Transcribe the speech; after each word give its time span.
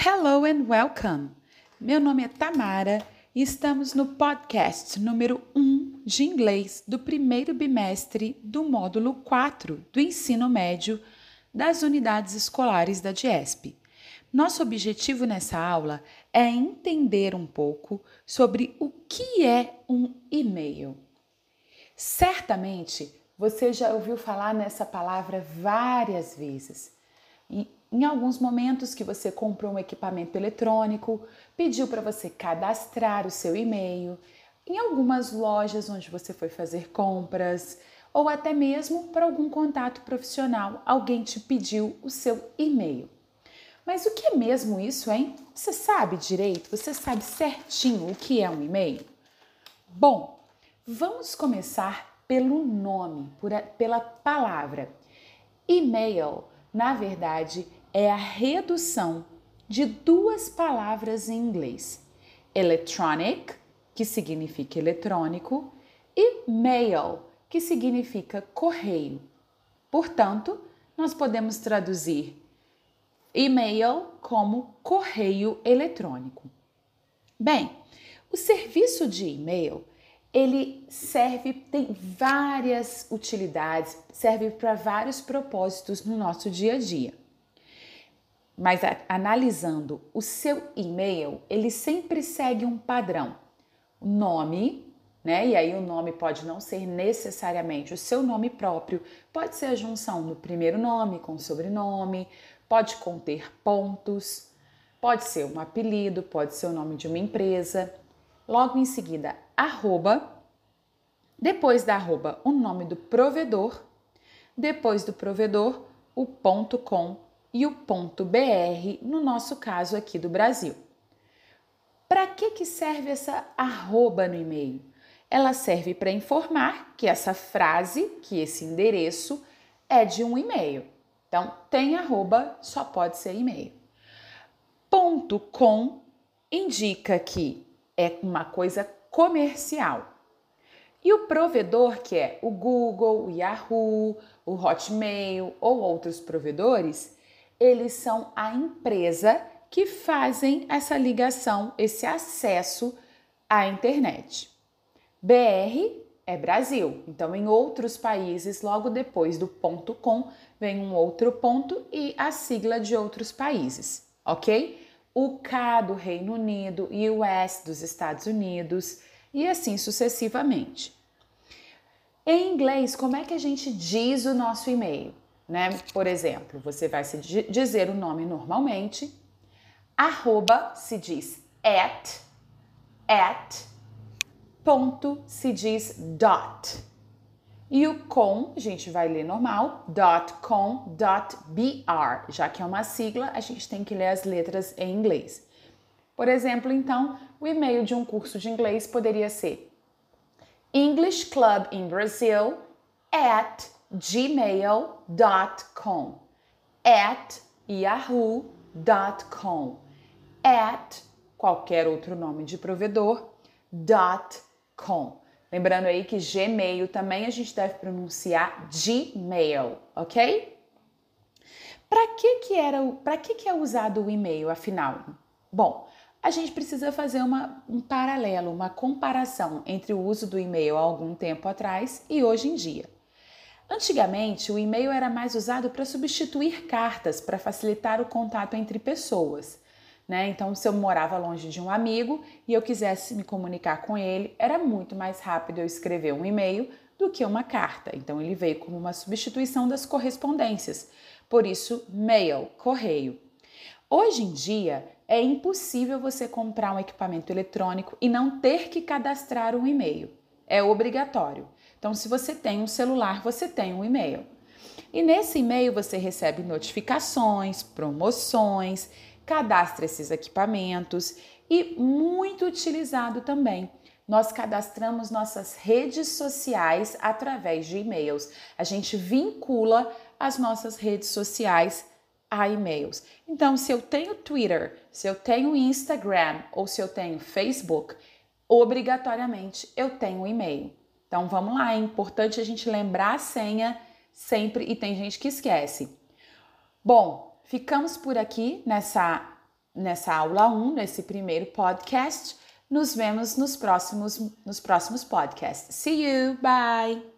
Hello 0.00 0.44
and 0.44 0.68
welcome! 0.68 1.30
Meu 1.80 1.98
nome 1.98 2.22
é 2.22 2.28
Tamara 2.28 3.04
e 3.34 3.42
estamos 3.42 3.94
no 3.94 4.06
podcast 4.14 5.00
número 5.00 5.42
1 5.56 6.02
de 6.06 6.22
inglês 6.22 6.84
do 6.86 7.00
primeiro 7.00 7.52
bimestre 7.52 8.40
do 8.40 8.62
módulo 8.62 9.14
4 9.24 9.84
do 9.92 9.98
ensino 9.98 10.48
médio 10.48 11.02
das 11.52 11.82
unidades 11.82 12.34
escolares 12.34 13.00
da 13.00 13.10
DIESP. 13.10 13.76
Nosso 14.32 14.62
objetivo 14.62 15.24
nessa 15.24 15.58
aula 15.58 16.00
é 16.32 16.46
entender 16.46 17.34
um 17.34 17.44
pouco 17.44 18.00
sobre 18.24 18.76
o 18.78 18.90
que 18.90 19.44
é 19.44 19.80
um 19.88 20.14
e-mail. 20.30 20.96
Certamente 21.96 23.12
você 23.36 23.72
já 23.72 23.92
ouviu 23.92 24.16
falar 24.16 24.54
nessa 24.54 24.86
palavra 24.86 25.44
várias 25.60 26.36
vezes. 26.36 26.96
Em 27.50 28.04
alguns 28.04 28.38
momentos 28.38 28.94
que 28.94 29.02
você 29.02 29.32
comprou 29.32 29.72
um 29.72 29.78
equipamento 29.78 30.36
eletrônico, 30.36 31.22
pediu 31.56 31.88
para 31.88 32.02
você 32.02 32.28
cadastrar 32.28 33.26
o 33.26 33.30
seu 33.30 33.56
e-mail, 33.56 34.18
em 34.66 34.78
algumas 34.78 35.32
lojas 35.32 35.88
onde 35.88 36.10
você 36.10 36.34
foi 36.34 36.50
fazer 36.50 36.90
compras, 36.90 37.78
ou 38.12 38.28
até 38.28 38.52
mesmo 38.52 39.08
para 39.08 39.24
algum 39.24 39.48
contato 39.48 40.02
profissional, 40.02 40.82
alguém 40.84 41.24
te 41.24 41.40
pediu 41.40 41.96
o 42.02 42.10
seu 42.10 42.50
e-mail. 42.58 43.08
Mas 43.86 44.04
o 44.04 44.14
que 44.14 44.26
é 44.26 44.36
mesmo 44.36 44.78
isso, 44.78 45.10
hein? 45.10 45.34
Você 45.54 45.72
sabe 45.72 46.18
direito? 46.18 46.68
Você 46.68 46.92
sabe 46.92 47.24
certinho 47.24 48.10
o 48.10 48.14
que 48.14 48.42
é 48.42 48.50
um 48.50 48.62
e-mail? 48.62 49.00
Bom, 49.88 50.38
vamos 50.86 51.34
começar 51.34 52.22
pelo 52.28 52.62
nome, 52.62 53.32
a, 53.56 53.62
pela 53.62 53.98
palavra. 53.98 54.90
E-mail, 55.66 56.44
na 56.78 56.94
verdade, 56.94 57.66
é 57.92 58.08
a 58.08 58.14
redução 58.14 59.24
de 59.66 59.84
duas 59.84 60.48
palavras 60.48 61.28
em 61.28 61.36
inglês: 61.36 62.00
electronic, 62.54 63.52
que 63.92 64.04
significa 64.04 64.78
eletrônico, 64.78 65.72
e 66.16 66.48
mail, 66.48 67.18
que 67.48 67.60
significa 67.60 68.42
correio. 68.54 69.20
Portanto, 69.90 70.60
nós 70.96 71.12
podemos 71.12 71.58
traduzir 71.58 72.40
e-mail 73.34 74.12
como 74.20 74.76
correio 74.80 75.58
eletrônico. 75.64 76.48
Bem, 77.40 77.72
o 78.30 78.36
serviço 78.36 79.08
de 79.08 79.26
e-mail 79.26 79.84
ele 80.32 80.84
serve, 80.88 81.52
tem 81.52 81.92
várias 81.92 83.06
utilidades, 83.10 83.96
serve 84.12 84.50
para 84.50 84.74
vários 84.74 85.20
propósitos 85.20 86.04
no 86.04 86.16
nosso 86.16 86.50
dia 86.50 86.74
a 86.74 86.78
dia. 86.78 87.14
Mas 88.56 88.82
a, 88.84 88.96
analisando 89.08 90.00
o 90.12 90.20
seu 90.20 90.62
e-mail, 90.76 91.40
ele 91.48 91.70
sempre 91.70 92.22
segue 92.22 92.64
um 92.64 92.76
padrão. 92.76 93.36
Nome, 94.00 94.92
né? 95.24 95.46
E 95.46 95.56
aí 95.56 95.74
o 95.74 95.80
nome 95.80 96.12
pode 96.12 96.44
não 96.44 96.60
ser 96.60 96.86
necessariamente 96.86 97.94
o 97.94 97.96
seu 97.96 98.22
nome 98.22 98.50
próprio, 98.50 99.02
pode 99.32 99.56
ser 99.56 99.66
a 99.66 99.74
junção 99.74 100.26
do 100.26 100.36
primeiro 100.36 100.78
nome 100.78 101.18
com 101.18 101.38
sobrenome, 101.38 102.28
pode 102.68 102.96
conter 102.96 103.52
pontos, 103.62 104.48
pode 105.00 105.24
ser 105.24 105.44
um 105.46 105.58
apelido, 105.58 106.22
pode 106.22 106.54
ser 106.54 106.66
o 106.66 106.72
nome 106.72 106.96
de 106.96 107.06
uma 107.06 107.18
empresa. 107.18 107.92
Logo 108.46 108.78
em 108.78 108.84
seguida, 108.84 109.36
arroba. 109.58 110.38
Depois 111.38 111.84
da 111.84 111.96
arroba, 111.96 112.40
o 112.44 112.52
nome 112.52 112.84
do 112.84 112.96
provedor. 112.96 113.82
Depois 114.56 115.04
do 115.04 115.12
provedor, 115.12 115.82
o 116.14 116.24
ponto 116.24 116.78
com 116.78 117.16
e 117.52 117.66
o 117.66 117.72
ponto 117.72 118.24
.br, 118.24 118.98
no 119.02 119.20
nosso 119.20 119.56
caso 119.56 119.96
aqui 119.96 120.18
do 120.18 120.28
Brasil. 120.28 120.74
Para 122.08 122.26
que, 122.26 122.50
que 122.52 122.64
serve 122.64 123.10
essa 123.10 123.46
arroba 123.56 124.26
no 124.28 124.34
e-mail? 124.34 124.80
Ela 125.30 125.52
serve 125.52 125.94
para 125.94 126.10
informar 126.10 126.94
que 126.96 127.06
essa 127.06 127.34
frase, 127.34 128.04
que 128.22 128.38
esse 128.40 128.64
endereço 128.64 129.44
é 129.88 130.04
de 130.04 130.24
um 130.24 130.38
e-mail. 130.38 130.84
Então, 131.28 131.52
tem 131.68 131.96
arroba, 131.96 132.56
só 132.62 132.82
pode 132.84 133.18
ser 133.18 133.34
e-mail. 133.34 133.72
Ponto 134.88 135.38
com 135.38 136.00
indica 136.50 137.18
que 137.18 137.66
é 137.96 138.18
uma 138.22 138.44
coisa 138.44 138.88
comercial. 139.18 140.14
E 141.02 141.12
o 141.12 141.26
provedor, 141.26 142.02
que 142.02 142.16
é 142.16 142.38
o 142.40 142.52
Google, 142.52 143.26
o 143.26 143.30
Yahoo, 143.32 144.16
o 144.46 144.54
Hotmail 144.54 145.56
ou 145.60 145.80
outros 145.80 146.20
provedores, 146.20 147.16
eles 147.58 147.94
são 147.94 148.32
a 148.36 148.54
empresa 148.54 149.42
que 149.68 149.86
fazem 149.86 150.66
essa 150.68 150.96
ligação, 150.96 151.72
esse 151.76 152.06
acesso 152.06 152.96
à 153.50 153.66
internet. 153.66 154.48
BR 155.20 155.96
é 156.24 156.36
Brasil. 156.36 157.02
Então, 157.08 157.34
em 157.34 157.48
outros 157.48 157.96
países, 157.96 158.62
logo 158.62 158.88
depois 158.88 159.36
do 159.36 159.48
ponto 159.48 159.96
.com, 159.96 160.28
vem 160.60 160.78
um 160.78 160.94
outro 160.94 161.32
ponto 161.32 161.84
e 161.92 162.14
a 162.16 162.30
sigla 162.30 162.78
de 162.78 162.96
outros 162.96 163.32
países, 163.32 164.06
ok? 164.24 164.87
O 165.20 165.38
K 165.38 165.80
do 165.82 165.94
Reino 165.94 166.34
Unido, 166.34 166.88
US 166.90 167.62
dos 167.64 167.82
Estados 167.82 168.26
Unidos 168.26 169.00
e 169.32 169.46
assim 169.46 169.76
sucessivamente. 169.76 170.94
Em 172.26 172.52
inglês, 172.52 172.94
como 172.94 173.16
é 173.16 173.24
que 173.24 173.34
a 173.34 173.38
gente 173.38 173.72
diz 173.72 174.26
o 174.26 174.34
nosso 174.34 174.68
e-mail? 174.68 175.14
né? 175.48 175.70
Por 175.92 176.06
exemplo, 176.06 176.60
você 176.60 176.86
vai 176.88 177.02
se 177.02 177.16
dizer 177.48 177.88
o 177.88 177.94
nome 177.94 178.26
normalmente, 178.26 179.12
arroba 179.96 180.74
se 180.74 180.98
diz 180.98 181.42
at, 181.62 182.20
at, 183.08 183.64
ponto 184.62 185.22
se 185.26 185.52
diz 185.52 185.94
dot. 185.98 186.84
E 187.70 187.86
o 187.86 187.98
com, 188.04 188.54
a 188.56 188.60
gente 188.60 188.90
vai 188.90 189.08
ler 189.08 189.24
normal, 189.24 189.84
dot 189.88 190.32
com, 190.40 190.94
dot 190.96 191.36
br. 191.48 192.30
Já 192.30 192.48
que 192.48 192.62
é 192.62 192.64
uma 192.64 192.82
sigla, 192.82 193.30
a 193.34 193.40
gente 193.40 193.68
tem 193.68 193.84
que 193.84 193.94
ler 193.94 194.08
as 194.08 194.24
letras 194.24 194.74
em 194.78 194.90
inglês. 194.90 195.46
Por 196.16 196.28
exemplo, 196.28 196.72
então, 196.72 197.18
o 197.38 197.46
e-mail 197.46 197.84
de 197.84 197.94
um 197.94 198.04
curso 198.04 198.38
de 198.38 198.48
inglês 198.48 198.86
poderia 198.86 199.28
ser 199.28 199.70
English 200.72 201.26
Club 201.26 201.66
in 201.70 201.88
Brazil 201.88 202.56
at 203.12 203.66
gmail.com, 203.92 204.98
at 206.84 207.42
yahoo.com, 207.68 209.76
at 210.42 211.02
qualquer 211.36 211.86
outro 211.86 212.16
nome 212.16 212.44
de 212.44 212.56
provedor, 212.58 213.28
dot 213.70 214.40
com. 214.76 215.20
Lembrando 215.50 215.86
aí 215.86 216.04
que 216.04 216.18
Gmail 216.18 216.88
também 216.88 217.24
a 217.24 217.30
gente 217.30 217.54
deve 217.54 217.74
pronunciar 217.74 218.68
Gmail, 218.68 219.78
ok? 219.96 220.58
Para 221.88 222.06
que 222.16 222.40
que 222.40 222.54
era, 222.54 222.84
para 223.02 223.16
que 223.16 223.34
que 223.34 223.48
é 223.48 223.54
usado 223.54 224.04
o 224.04 224.10
e-mail 224.10 224.50
afinal? 224.50 225.06
Bom, 225.50 225.88
a 226.22 226.30
gente 226.30 226.52
precisa 226.52 226.92
fazer 226.92 227.22
uma, 227.22 227.64
um 227.66 227.80
paralelo, 227.80 228.50
uma 228.50 228.68
comparação 228.68 229.62
entre 229.64 229.94
o 229.94 230.00
uso 230.00 230.26
do 230.26 230.38
e-mail 230.38 230.76
há 230.76 230.80
algum 230.80 231.14
tempo 231.14 231.48
atrás 231.48 232.04
e 232.10 232.22
hoje 232.22 232.48
em 232.48 232.54
dia. 232.54 232.84
Antigamente, 233.70 234.52
o 234.52 234.58
e-mail 234.58 234.90
era 234.90 235.08
mais 235.08 235.34
usado 235.34 235.70
para 235.70 235.84
substituir 235.84 236.66
cartas, 236.66 237.20
para 237.20 237.38
facilitar 237.38 238.00
o 238.00 238.06
contato 238.06 238.54
entre 238.54 238.78
pessoas. 238.78 239.58
Né? 240.08 240.28
Então, 240.30 240.54
se 240.54 240.66
eu 240.66 240.72
morava 240.72 241.18
longe 241.18 241.50
de 241.50 241.60
um 241.60 241.68
amigo 241.68 242.24
e 242.46 242.54
eu 242.54 242.62
quisesse 242.62 243.14
me 243.14 243.22
comunicar 243.22 243.82
com 243.82 243.98
ele, 243.98 244.34
era 244.38 244.58
muito 244.58 244.96
mais 244.96 245.20
rápido 245.20 245.58
eu 245.58 245.66
escrever 245.66 246.14
um 246.14 246.24
e-mail 246.24 246.70
do 246.98 247.10
que 247.10 247.24
uma 247.26 247.44
carta. 247.44 247.90
Então, 247.94 248.20
ele 248.20 248.34
veio 248.34 248.58
como 248.58 248.78
uma 248.78 248.94
substituição 248.94 249.68
das 249.68 249.84
correspondências. 249.84 250.88
Por 251.28 251.46
isso, 251.46 251.84
mail, 251.90 252.48
correio. 252.56 253.20
Hoje 253.90 254.22
em 254.22 254.32
dia, 254.32 254.88
é 255.06 255.20
impossível 255.20 256.00
você 256.00 256.26
comprar 256.26 256.74
um 256.74 256.78
equipamento 256.78 257.30
eletrônico 257.30 257.96
e 258.00 258.08
não 258.08 258.40
ter 258.40 258.70
que 258.70 258.80
cadastrar 258.80 259.54
um 259.54 259.66
e-mail. 259.66 260.10
É 260.46 260.62
obrigatório. 260.62 261.46
Então, 261.78 261.92
se 261.92 262.08
você 262.08 262.34
tem 262.34 262.62
um 262.62 262.66
celular, 262.66 263.22
você 263.22 263.46
tem 263.46 263.74
um 263.74 263.84
e-mail. 263.84 264.24
E 264.92 265.02
nesse 265.02 265.38
e-mail 265.38 265.72
você 265.72 265.98
recebe 265.98 266.42
notificações, 266.42 267.62
promoções, 267.62 268.88
cadastra 269.28 269.84
esses 269.84 270.10
equipamentos 270.10 271.16
e 271.50 271.74
muito 271.78 272.46
utilizado 272.46 273.20
também. 273.20 273.70
Nós 274.06 274.32
cadastramos 274.32 275.10
nossas 275.10 275.54
redes 275.54 276.08
sociais 276.08 276.96
através 276.98 277.66
de 277.66 277.76
e-mails. 277.76 278.32
A 278.56 278.64
gente 278.64 278.96
vincula 278.96 279.94
as 280.18 280.38
nossas 280.38 280.76
redes 280.76 281.10
sociais 281.10 281.84
a 282.30 282.48
e-mails. 282.48 283.04
Então, 283.26 283.54
se 283.56 283.70
eu 283.70 283.82
tenho 283.82 284.14
Twitter, 284.14 284.78
se 284.90 285.06
eu 285.06 285.14
tenho 285.14 285.54
Instagram 285.54 286.42
ou 286.52 286.66
se 286.66 286.80
eu 286.80 286.88
tenho 286.88 287.18
Facebook, 287.20 287.94
obrigatoriamente 288.48 289.70
eu 289.76 289.90
tenho 289.90 290.26
e-mail. 290.26 290.72
Então 291.06 291.28
vamos 291.28 291.54
lá, 291.54 291.74
é 291.74 291.78
importante 291.78 292.40
a 292.40 292.44
gente 292.44 292.68
lembrar 292.68 293.14
a 293.14 293.18
senha 293.18 293.78
sempre 294.12 294.64
e 294.64 294.74
tem 294.74 294.94
gente 294.94 295.18
que 295.18 295.28
esquece. 295.28 295.96
Bom, 296.82 297.27
ficamos 297.48 297.96
por 297.96 298.16
aqui 298.16 298.62
nessa 298.64 299.34
nessa 299.74 300.14
aula 300.14 300.48
1, 300.48 300.74
nesse 300.74 301.02
primeiro 301.04 301.46
podcast. 301.46 302.36
Nos 302.68 302.94
vemos 302.94 303.36
nos 303.36 303.56
próximos, 303.56 304.20
nos 304.44 304.60
próximos 304.60 305.04
podcasts. 305.04 305.74
See 305.74 306.04
you, 306.04 306.36
bye! 306.42 307.17